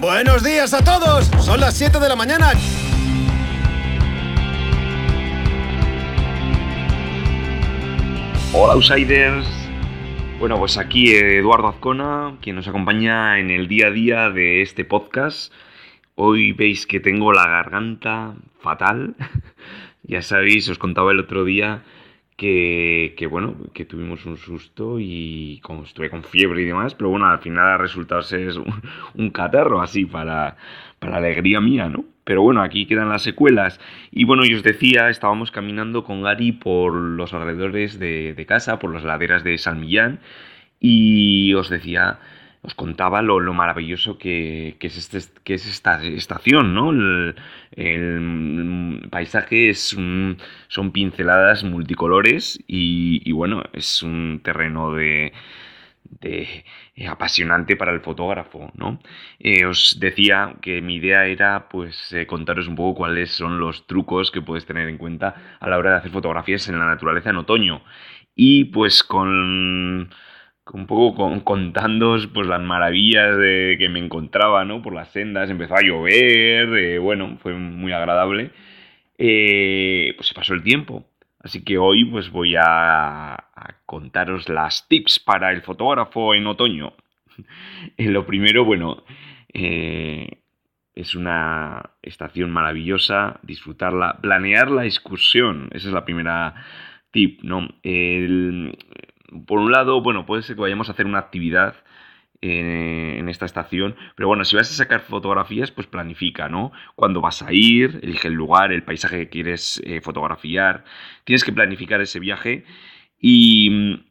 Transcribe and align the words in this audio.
Buenos 0.00 0.42
días 0.42 0.72
a 0.72 0.82
todos. 0.82 1.26
Son 1.44 1.60
las 1.60 1.76
7 1.76 2.00
de 2.00 2.08
la 2.08 2.16
mañana. 2.16 2.52
Hola 8.54 8.72
outsiders. 8.72 9.46
Bueno, 10.38 10.58
pues 10.58 10.78
aquí 10.78 11.14
Eduardo 11.14 11.68
Azcona, 11.68 12.38
quien 12.40 12.56
nos 12.56 12.66
acompaña 12.66 13.38
en 13.40 13.50
el 13.50 13.68
día 13.68 13.88
a 13.88 13.90
día 13.90 14.30
de 14.30 14.62
este 14.62 14.86
podcast. 14.86 15.52
Hoy 16.14 16.52
veis 16.52 16.86
que 16.86 16.98
tengo 16.98 17.34
la 17.34 17.46
garganta 17.46 18.36
fatal. 18.60 19.16
ya 20.02 20.22
sabéis, 20.22 20.66
os 20.70 20.78
contaba 20.78 21.12
el 21.12 21.20
otro 21.20 21.44
día 21.44 21.82
que, 22.40 23.28
bueno, 23.30 23.54
que 23.74 23.84
tuvimos 23.84 24.24
un 24.24 24.38
susto 24.38 24.96
y 24.98 25.60
como 25.62 25.82
estuve 25.82 26.08
con 26.08 26.24
fiebre 26.24 26.62
y 26.62 26.64
demás, 26.64 26.94
pero 26.94 27.10
bueno, 27.10 27.26
al 27.26 27.40
final 27.40 27.68
ha 27.68 27.76
resultado 27.76 28.22
ser 28.22 28.54
un, 29.14 29.30
catarro 29.30 29.82
así 29.82 30.06
para, 30.06 30.56
para 30.98 31.18
alegría 31.18 31.60
mía, 31.60 31.90
¿no? 31.90 32.06
Pero 32.24 32.40
bueno, 32.40 32.62
aquí 32.62 32.86
quedan 32.86 33.10
las 33.10 33.22
secuelas. 33.22 33.78
Y 34.10 34.24
bueno, 34.24 34.44
yo 34.46 34.56
os 34.56 34.62
decía, 34.62 35.10
estábamos 35.10 35.50
caminando 35.50 36.02
con 36.02 36.22
Gary 36.22 36.52
por 36.52 36.94
los 36.94 37.34
alrededores 37.34 37.98
de, 37.98 38.32
de 38.32 38.46
casa, 38.46 38.78
por 38.78 38.94
las 38.94 39.04
laderas 39.04 39.44
de 39.44 39.58
San 39.58 39.78
Millán, 39.78 40.20
y 40.80 41.52
os 41.54 41.68
decía, 41.68 42.20
os 42.62 42.74
contaba 42.74 43.22
lo, 43.22 43.40
lo 43.40 43.54
maravilloso 43.54 44.18
que, 44.18 44.76
que, 44.78 44.88
es 44.88 44.96
este, 44.98 45.18
que, 45.44 45.54
es 45.54 45.66
esta 45.66 46.02
estación, 46.04 46.74
¿no? 46.74 46.90
El, 46.90 47.34
el 47.72 49.08
paisaje 49.10 49.70
es 49.70 49.94
un, 49.94 50.36
son 50.68 50.92
pinceladas 50.92 51.64
multicolores 51.64 52.62
y, 52.66 53.22
y, 53.24 53.32
bueno, 53.32 53.62
es 53.72 54.02
un 54.02 54.40
terreno 54.44 54.92
de, 54.92 55.32
de, 56.20 56.64
eh, 56.96 57.08
apasionante 57.08 57.76
para 57.76 57.92
el 57.92 58.00
fotógrafo, 58.00 58.70
¿no? 58.74 59.00
Eh, 59.38 59.64
os 59.64 59.98
decía 59.98 60.56
que 60.60 60.82
mi 60.82 60.96
idea 60.96 61.26
era 61.26 61.68
pues 61.68 62.12
eh, 62.12 62.26
contaros 62.26 62.68
un 62.68 62.76
poco 62.76 62.98
cuáles 62.98 63.30
son 63.30 63.58
los 63.58 63.86
trucos 63.86 64.30
que 64.30 64.42
puedes 64.42 64.66
tener 64.66 64.88
en 64.88 64.98
cuenta 64.98 65.56
a 65.60 65.68
la 65.68 65.78
hora 65.78 65.92
de 65.92 65.96
hacer 65.96 66.10
fotografías 66.10 66.68
en 66.68 66.78
la 66.78 66.86
naturaleza 66.86 67.30
en 67.30 67.36
otoño 67.36 67.82
y 68.34 68.64
pues 68.66 69.02
con 69.02 70.10
un 70.72 70.86
poco 70.86 71.14
con, 71.44 71.72
pues 72.32 72.46
las 72.46 72.60
maravillas 72.60 73.36
de 73.36 73.76
que 73.78 73.88
me 73.88 73.98
encontraba, 73.98 74.64
¿no? 74.64 74.82
Por 74.82 74.94
las 74.94 75.08
sendas, 75.12 75.50
empezó 75.50 75.74
a 75.74 75.82
llover, 75.82 76.76
eh, 76.78 76.98
bueno, 76.98 77.38
fue 77.42 77.54
muy 77.54 77.92
agradable. 77.92 78.50
Eh, 79.18 80.14
pues 80.16 80.28
se 80.28 80.34
pasó 80.34 80.54
el 80.54 80.62
tiempo. 80.62 81.04
Así 81.42 81.64
que 81.64 81.78
hoy 81.78 82.04
pues 82.04 82.30
voy 82.30 82.56
a, 82.56 83.34
a 83.34 83.76
contaros 83.86 84.48
las 84.48 84.88
tips 84.88 85.20
para 85.20 85.52
el 85.52 85.62
fotógrafo 85.62 86.34
en 86.34 86.46
otoño. 86.46 86.92
Lo 87.98 88.26
primero, 88.26 88.64
bueno, 88.64 89.04
eh, 89.52 90.40
es 90.94 91.14
una 91.14 91.90
estación 92.02 92.50
maravillosa, 92.50 93.40
disfrutarla, 93.42 94.18
planear 94.20 94.70
la 94.70 94.84
excursión, 94.84 95.68
esa 95.72 95.88
es 95.88 95.94
la 95.94 96.04
primera 96.04 96.54
tip, 97.10 97.42
¿no? 97.42 97.68
El, 97.82 98.76
por 99.46 99.58
un 99.58 99.72
lado, 99.72 100.02
bueno, 100.02 100.26
puede 100.26 100.42
ser 100.42 100.56
que 100.56 100.62
vayamos 100.62 100.88
a 100.88 100.92
hacer 100.92 101.06
una 101.06 101.18
actividad 101.18 101.74
en 102.42 103.28
esta 103.28 103.44
estación, 103.44 103.96
pero 104.16 104.26
bueno, 104.26 104.44
si 104.46 104.56
vas 104.56 104.70
a 104.70 104.74
sacar 104.74 105.02
fotografías, 105.02 105.70
pues 105.70 105.86
planifica, 105.86 106.48
¿no? 106.48 106.72
Cuándo 106.94 107.20
vas 107.20 107.42
a 107.42 107.52
ir, 107.52 108.00
elige 108.02 108.28
el 108.28 108.34
lugar, 108.34 108.72
el 108.72 108.82
paisaje 108.82 109.18
que 109.18 109.28
quieres 109.28 109.82
eh, 109.84 110.00
fotografiar, 110.00 110.84
tienes 111.24 111.44
que 111.44 111.52
planificar 111.52 112.00
ese 112.00 112.18
viaje 112.18 112.64
y, 113.18 114.06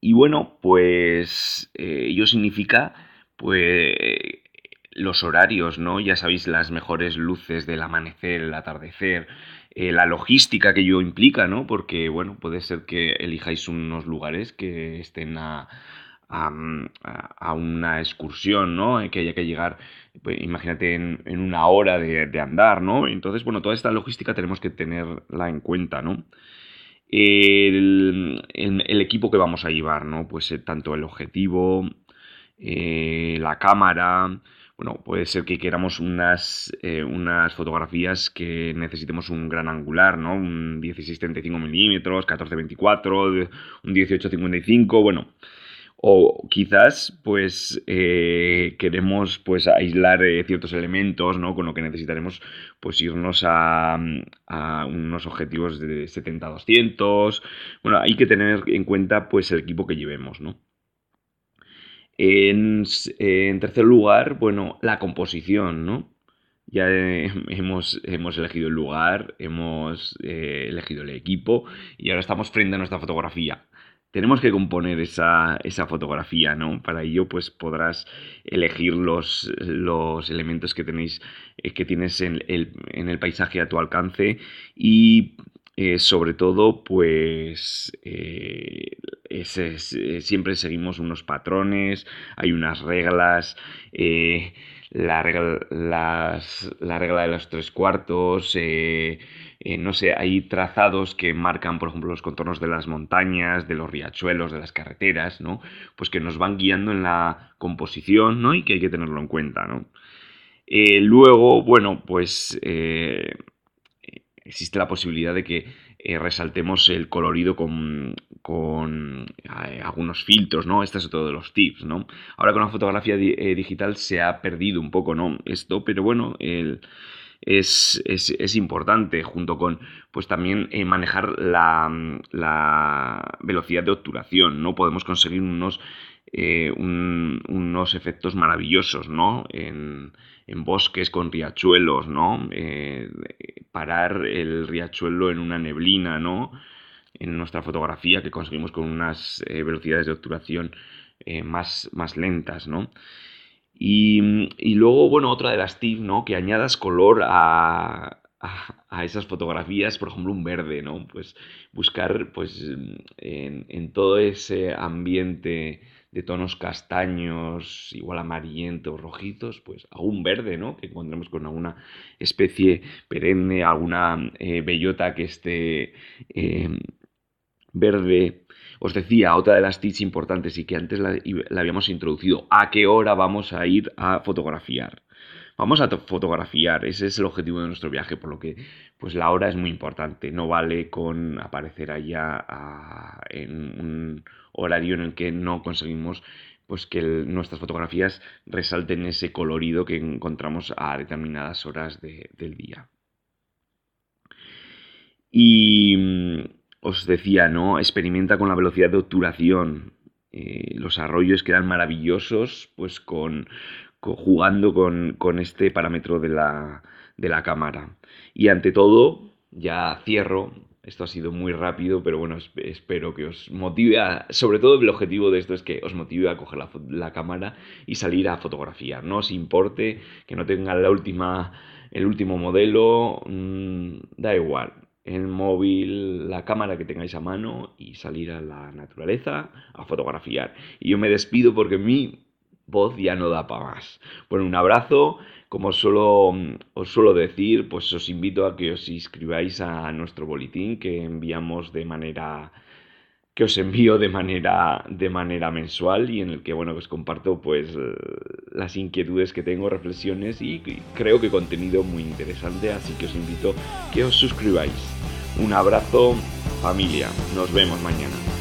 y 0.00 0.12
bueno, 0.12 0.58
pues 0.60 1.70
eh, 1.74 2.06
ello 2.08 2.26
significa, 2.26 2.94
pues 3.36 3.94
los 4.96 5.22
horarios, 5.22 5.78
¿no? 5.78 6.00
Ya 6.00 6.16
sabéis 6.16 6.46
las 6.48 6.70
mejores 6.70 7.16
luces 7.16 7.66
del 7.66 7.82
amanecer, 7.82 8.42
el 8.42 8.54
atardecer, 8.54 9.28
eh, 9.70 9.92
la 9.92 10.06
logística 10.06 10.74
que 10.74 10.80
ello 10.80 11.00
implica, 11.00 11.46
¿no? 11.46 11.66
Porque, 11.66 12.08
bueno, 12.08 12.38
puede 12.40 12.60
ser 12.60 12.86
que 12.86 13.12
elijáis 13.12 13.68
unos 13.68 14.06
lugares 14.06 14.52
que 14.52 15.00
estén 15.00 15.38
a, 15.38 15.68
a, 16.28 16.50
a 17.38 17.52
una 17.52 18.00
excursión, 18.00 18.76
¿no? 18.76 18.98
Que 19.10 19.20
haya 19.20 19.34
que 19.34 19.46
llegar, 19.46 19.78
pues, 20.22 20.40
imagínate, 20.40 20.94
en, 20.94 21.22
en, 21.26 21.40
una 21.40 21.66
hora 21.66 21.98
de, 21.98 22.26
de, 22.26 22.40
andar, 22.40 22.82
¿no? 22.82 23.06
Entonces, 23.06 23.44
bueno, 23.44 23.62
toda 23.62 23.74
esta 23.74 23.90
logística 23.90 24.34
tenemos 24.34 24.60
que 24.60 24.70
tenerla 24.70 25.48
en 25.48 25.60
cuenta, 25.60 26.02
¿no? 26.02 26.24
El, 27.08 28.42
el, 28.54 29.00
equipo 29.00 29.30
que 29.30 29.38
vamos 29.38 29.64
a 29.64 29.70
llevar, 29.70 30.04
¿no? 30.06 30.26
Pues 30.26 30.50
eh, 30.52 30.58
tanto 30.58 30.94
el 30.94 31.04
objetivo, 31.04 31.88
eh, 32.58 33.38
la 33.40 33.58
cámara, 33.58 34.40
bueno, 34.76 35.02
puede 35.04 35.24
ser 35.24 35.44
que 35.44 35.58
queramos 35.58 36.00
unas, 36.00 36.70
eh, 36.82 37.02
unas 37.02 37.54
fotografías 37.54 38.28
que 38.28 38.74
necesitemos 38.76 39.30
un 39.30 39.48
gran 39.48 39.68
angular, 39.68 40.18
¿no? 40.18 40.34
Un 40.34 40.82
16-35 40.82 41.58
milímetros, 41.58 42.26
14-24, 42.26 43.48
un 43.84 43.94
18-55, 43.94 45.02
bueno. 45.02 45.28
O 45.98 46.46
quizás, 46.50 47.18
pues, 47.24 47.82
eh, 47.86 48.76
queremos, 48.78 49.38
pues, 49.38 49.66
aislar 49.66 50.22
eh, 50.22 50.44
ciertos 50.44 50.74
elementos, 50.74 51.38
¿no? 51.38 51.54
Con 51.54 51.64
lo 51.66 51.72
que 51.74 51.80
necesitaremos, 51.82 52.42
pues, 52.80 53.00
irnos 53.00 53.44
a, 53.44 53.98
a 54.46 54.86
unos 54.86 55.26
objetivos 55.26 55.80
de 55.80 56.04
70-200. 56.04 57.42
Bueno, 57.82 57.98
hay 57.98 58.14
que 58.14 58.26
tener 58.26 58.62
en 58.66 58.84
cuenta, 58.84 59.28
pues, 59.30 59.50
el 59.52 59.60
equipo 59.60 59.86
que 59.86 59.96
llevemos, 59.96 60.40
¿no? 60.40 60.65
En, 62.18 62.84
tercer 63.60 63.84
lugar, 63.84 64.38
bueno, 64.38 64.78
la 64.82 64.98
composición, 64.98 65.84
¿no? 65.84 66.10
Ya 66.66 66.88
hemos, 66.88 68.00
hemos 68.04 68.38
elegido 68.38 68.68
el 68.68 68.74
lugar, 68.74 69.34
hemos 69.38 70.16
eh, 70.22 70.66
elegido 70.68 71.02
el 71.02 71.10
equipo 71.10 71.64
y 71.96 72.10
ahora 72.10 72.20
estamos 72.20 72.50
frente 72.50 72.74
a 72.74 72.78
nuestra 72.78 72.98
fotografía. 72.98 73.66
Tenemos 74.10 74.40
que 74.40 74.50
componer 74.50 74.98
esa, 75.00 75.58
esa 75.62 75.86
fotografía, 75.86 76.54
¿no? 76.54 76.82
Para 76.82 77.02
ello, 77.02 77.28
pues 77.28 77.50
podrás 77.50 78.06
elegir 78.44 78.94
los, 78.94 79.52
los 79.58 80.30
elementos 80.30 80.74
que 80.74 80.84
tenéis, 80.84 81.20
eh, 81.58 81.74
que 81.74 81.84
tienes 81.84 82.20
en 82.22 82.42
el, 82.48 82.72
en 82.88 83.10
el 83.10 83.18
paisaje 83.18 83.60
a 83.60 83.68
tu 83.68 83.78
alcance 83.78 84.38
y 84.74 85.36
eh, 85.78 85.98
sobre 85.98 86.32
todo, 86.32 86.82
pues 86.84 87.92
eh, 88.02 88.96
eh, 89.28 89.44
siempre 90.22 90.56
seguimos 90.56 90.98
unos 90.98 91.22
patrones, 91.22 92.06
hay 92.36 92.52
unas 92.52 92.80
reglas, 92.80 93.58
la, 93.92 95.22
regla, 95.22 95.58
las, 95.68 96.74
la, 96.80 96.98
regla, 96.98 97.22
de 97.22 97.28
los 97.28 97.50
tres 97.50 97.70
cuartos, 97.70 98.56
no 99.78 99.92
sé, 99.92 100.14
hay 100.16 100.40
trazados 100.48 101.14
que 101.14 101.34
marcan, 101.34 101.78
por 101.78 101.90
ejemplo, 101.90 102.08
los 102.08 102.22
contornos 102.22 102.58
de 102.58 102.68
las 102.68 102.86
montañas, 102.86 103.68
de 103.68 103.74
los 103.74 103.90
riachuelos, 103.90 104.52
de 104.52 104.60
las 104.60 104.72
carreteras, 104.72 105.42
¿no? 105.42 105.60
Pues 105.94 106.08
que 106.08 106.20
nos 106.20 106.38
van 106.38 106.56
guiando 106.56 106.92
en 106.92 107.02
la 107.02 107.52
composición, 107.58 108.40
¿no? 108.40 108.54
Y 108.54 108.62
que 108.64 108.74
hay 108.74 108.80
que 108.80 108.88
tenerlo 108.88 109.20
en 109.20 109.28
cuenta, 109.28 109.66
¿no? 109.66 109.84
luego, 110.68 111.62
bueno, 111.62 112.02
pues 112.04 112.58
existe 114.46 114.78
la 114.78 114.88
posibilidad 114.88 115.34
de 115.34 115.44
que 115.44 115.66
eh, 115.98 116.18
resaltemos 116.18 116.88
el 116.88 117.08
colorido 117.08 117.56
con, 117.56 118.14
con 118.42 119.26
eh, 119.44 119.80
algunos 119.82 120.24
filtros, 120.24 120.66
¿no? 120.66 120.82
Este 120.82 120.98
es 120.98 121.06
otro 121.06 121.26
de 121.26 121.32
los 121.32 121.52
tips, 121.52 121.84
¿no? 121.84 122.06
Ahora 122.36 122.52
con 122.52 122.62
la 122.62 122.68
fotografía 122.68 123.16
eh, 123.16 123.54
digital 123.54 123.96
se 123.96 124.22
ha 124.22 124.40
perdido 124.40 124.80
un 124.80 124.90
poco, 124.90 125.14
¿no? 125.14 125.38
Esto, 125.44 125.84
pero 125.84 126.02
bueno, 126.02 126.36
el, 126.38 126.80
es, 127.40 128.02
es, 128.04 128.30
es, 128.38 128.56
importante 128.56 129.22
junto 129.22 129.58
con 129.58 129.80
pues 130.10 130.26
también 130.26 130.68
eh, 130.72 130.84
manejar 130.84 131.38
la, 131.38 131.90
la, 132.30 133.38
velocidad 133.40 133.84
de 133.84 133.92
obturación, 133.92 134.62
¿no? 134.62 134.74
Podemos 134.74 135.04
conseguir 135.04 135.42
unos, 135.42 135.80
eh, 136.32 136.72
un, 136.76 137.42
unos 137.48 137.94
efectos 137.94 138.34
maravillosos, 138.34 139.08
¿no? 139.08 139.44
En, 139.50 140.12
bosques 140.48 141.10
con 141.10 141.32
riachuelos, 141.32 142.06
¿no? 142.06 142.48
Eh, 142.52 143.10
parar 143.72 144.26
el 144.26 144.68
riachuelo 144.68 145.30
en 145.30 145.38
una 145.38 145.58
neblina, 145.58 146.18
¿no? 146.18 146.52
En 147.14 147.36
nuestra 147.36 147.62
fotografía 147.62 148.22
que 148.22 148.30
conseguimos 148.30 148.70
con 148.70 148.84
unas 148.84 149.42
velocidades 149.48 150.06
de 150.06 150.12
obturación 150.12 150.70
más, 151.44 151.90
más 151.92 152.16
lentas, 152.16 152.68
¿no? 152.68 152.90
Y, 153.78 154.48
y, 154.58 154.74
luego, 154.74 155.10
bueno, 155.10 155.30
otra 155.30 155.50
de 155.50 155.58
las 155.58 155.78
tips, 155.80 156.00
¿no? 156.00 156.24
Que 156.24 156.36
añadas 156.36 156.76
color 156.76 157.22
a, 157.24 158.20
a, 158.40 158.84
a, 158.88 159.04
esas 159.04 159.26
fotografías, 159.26 159.98
por 159.98 160.08
ejemplo, 160.08 160.32
un 160.32 160.44
verde, 160.44 160.82
¿no? 160.82 161.06
Pues 161.08 161.36
buscar, 161.72 162.32
pues, 162.32 162.62
en, 163.18 163.66
en 163.68 163.92
todo 163.92 164.18
ese 164.18 164.74
ambiente 164.74 165.82
de 166.16 166.22
tonos 166.22 166.56
castaños, 166.56 167.90
igual 167.92 168.18
amarillentos, 168.18 168.98
rojizos, 168.98 169.60
pues 169.60 169.86
algún 169.90 170.22
verde, 170.22 170.56
¿no? 170.56 170.78
Que 170.78 170.86
encontremos 170.86 171.28
con 171.28 171.44
alguna 171.44 171.76
especie 172.18 172.80
perenne, 173.06 173.62
alguna 173.62 174.32
eh, 174.38 174.62
bellota 174.62 175.14
que 175.14 175.24
esté 175.24 175.92
eh, 176.30 176.70
verde. 177.76 178.46
Os 178.80 178.94
decía, 178.94 179.36
otra 179.36 179.54
de 179.54 179.60
las 179.60 179.80
tips 179.80 180.00
importantes 180.00 180.58
y 180.58 180.64
que 180.64 180.76
antes 180.76 180.98
la, 180.98 181.18
habíamos 181.60 181.88
introducido, 181.88 182.46
¿a 182.50 182.70
qué 182.70 182.86
hora 182.86 183.14
vamos 183.14 183.52
a 183.52 183.66
ir 183.66 183.92
a 183.96 184.20
fotografiar? 184.20 185.02
Vamos 185.58 185.80
a 185.80 185.88
fotografiar, 185.88 186.84
ese 186.84 187.06
es 187.06 187.18
el 187.18 187.24
objetivo 187.24 187.62
de 187.62 187.68
nuestro 187.68 187.88
viaje, 187.88 188.18
por 188.18 188.28
lo 188.28 188.38
que 188.38 188.56
pues 188.98 189.14
la 189.14 189.30
hora 189.30 189.48
es 189.48 189.56
muy 189.56 189.70
importante. 189.70 190.30
No 190.30 190.48
vale 190.48 190.90
con 190.90 191.40
aparecer 191.40 191.90
allá 191.90 192.44
en 193.30 193.80
un 193.80 194.24
horario 194.52 194.94
en 194.94 195.00
el 195.00 195.14
que 195.14 195.32
no 195.32 195.62
conseguimos 195.62 196.22
pues 196.66 196.86
que 196.86 197.00
nuestras 197.00 197.60
fotografías 197.60 198.20
resalten 198.44 199.06
ese 199.06 199.32
colorido 199.32 199.84
que 199.84 199.96
encontramos 199.96 200.74
a 200.76 200.98
determinadas 200.98 201.64
horas 201.64 202.00
del 202.00 202.56
día. 202.56 202.88
Y 205.30 206.55
os 206.86 207.04
decía, 207.04 207.48
¿no? 207.48 207.78
Experimenta 207.78 208.38
con 208.38 208.48
la 208.48 208.54
velocidad 208.54 208.90
de 208.90 208.98
obturación. 208.98 209.92
Eh, 210.30 210.74
los 210.76 210.98
arroyos 210.98 211.42
quedan 211.42 211.66
maravillosos, 211.66 212.72
pues 212.76 213.00
con, 213.00 213.48
jugando 214.00 214.72
con, 214.72 215.38
este 215.40 215.70
parámetro 215.72 216.20
de 216.20 216.28
la, 216.28 216.82
de 217.16 217.28
la 217.28 217.42
cámara. 217.42 217.96
Y 218.34 218.48
ante 218.48 218.70
todo, 218.70 219.32
ya 219.50 220.00
cierro, 220.04 220.52
esto 220.84 221.02
ha 221.02 221.08
sido 221.08 221.32
muy 221.32 221.52
rápido, 221.52 222.04
pero 222.04 222.18
bueno, 222.18 222.38
espero 222.54 223.14
que 223.14 223.24
os 223.26 223.50
motive 223.50 223.98
a... 223.98 224.26
Sobre 224.30 224.60
todo 224.60 224.80
el 224.80 224.88
objetivo 224.88 225.32
de 225.32 225.40
esto 225.40 225.54
es 225.54 225.62
que 225.62 225.80
os 225.82 225.92
motive 225.94 226.28
a 226.28 226.36
coger 226.36 226.60
la, 226.88 227.12
cámara 227.12 227.56
y 227.84 227.96
salir 227.96 228.28
a 228.28 228.36
fotografiar. 228.36 229.02
No 229.02 229.18
os 229.18 229.32
importe 229.32 230.00
que 230.28 230.36
no 230.36 230.46
tengan 230.46 230.80
la 230.80 230.90
última, 230.90 231.52
el 231.90 232.06
último 232.06 232.38
modelo, 232.38 233.20
mm, 233.26 233.98
da 234.16 234.36
igual. 234.36 234.85
El 235.06 235.28
móvil, 235.28 236.28
la 236.28 236.44
cámara 236.44 236.76
que 236.76 236.84
tengáis 236.84 237.14
a 237.14 237.20
mano 237.20 237.74
y 237.78 237.94
salir 237.94 238.32
a 238.32 238.40
la 238.40 238.72
naturaleza 238.72 239.50
a 239.72 239.84
fotografiar. 239.84 240.54
Y 240.80 240.90
yo 240.90 240.98
me 240.98 241.08
despido 241.08 241.54
porque 241.54 241.78
mi 241.78 242.26
voz 242.66 242.96
ya 242.96 243.14
no 243.14 243.28
da 243.28 243.46
para 243.46 243.64
más. 243.64 244.00
Bueno, 244.28 244.44
un 244.44 244.54
abrazo. 244.54 245.18
Como 245.48 245.70
solo, 245.70 246.34
os 246.74 246.88
suelo 246.88 247.14
decir, 247.14 247.68
pues 247.68 247.92
os 247.92 248.08
invito 248.08 248.46
a 248.46 248.56
que 248.56 248.72
os 248.72 248.88
inscribáis 248.88 249.60
a 249.60 249.92
nuestro 249.92 250.26
boletín 250.26 250.80
que 250.80 251.04
enviamos 251.04 251.72
de 251.72 251.84
manera 251.84 252.50
que 253.36 253.44
os 253.44 253.58
envío 253.58 253.98
de 253.98 254.08
manera, 254.08 254.82
de 254.88 255.10
manera 255.10 255.50
mensual 255.50 256.08
y 256.08 256.22
en 256.22 256.30
el 256.30 256.42
que 256.42 256.54
bueno 256.54 256.74
os 256.74 256.88
comparto 256.88 257.38
pues 257.38 257.68
las 258.50 258.76
inquietudes 258.78 259.34
que 259.34 259.42
tengo, 259.42 259.68
reflexiones 259.68 260.40
y 260.40 260.60
creo 260.94 261.20
que 261.20 261.28
contenido 261.28 261.82
muy 261.82 262.02
interesante, 262.02 262.72
así 262.72 262.94
que 262.94 263.04
os 263.04 263.14
invito 263.14 263.50
a 263.50 263.90
que 263.92 264.04
os 264.04 264.16
suscribáis. 264.16 264.72
Un 265.38 265.52
abrazo 265.52 266.14
familia, 266.62 267.10
nos 267.34 267.52
vemos 267.52 267.78
mañana. 267.82 268.35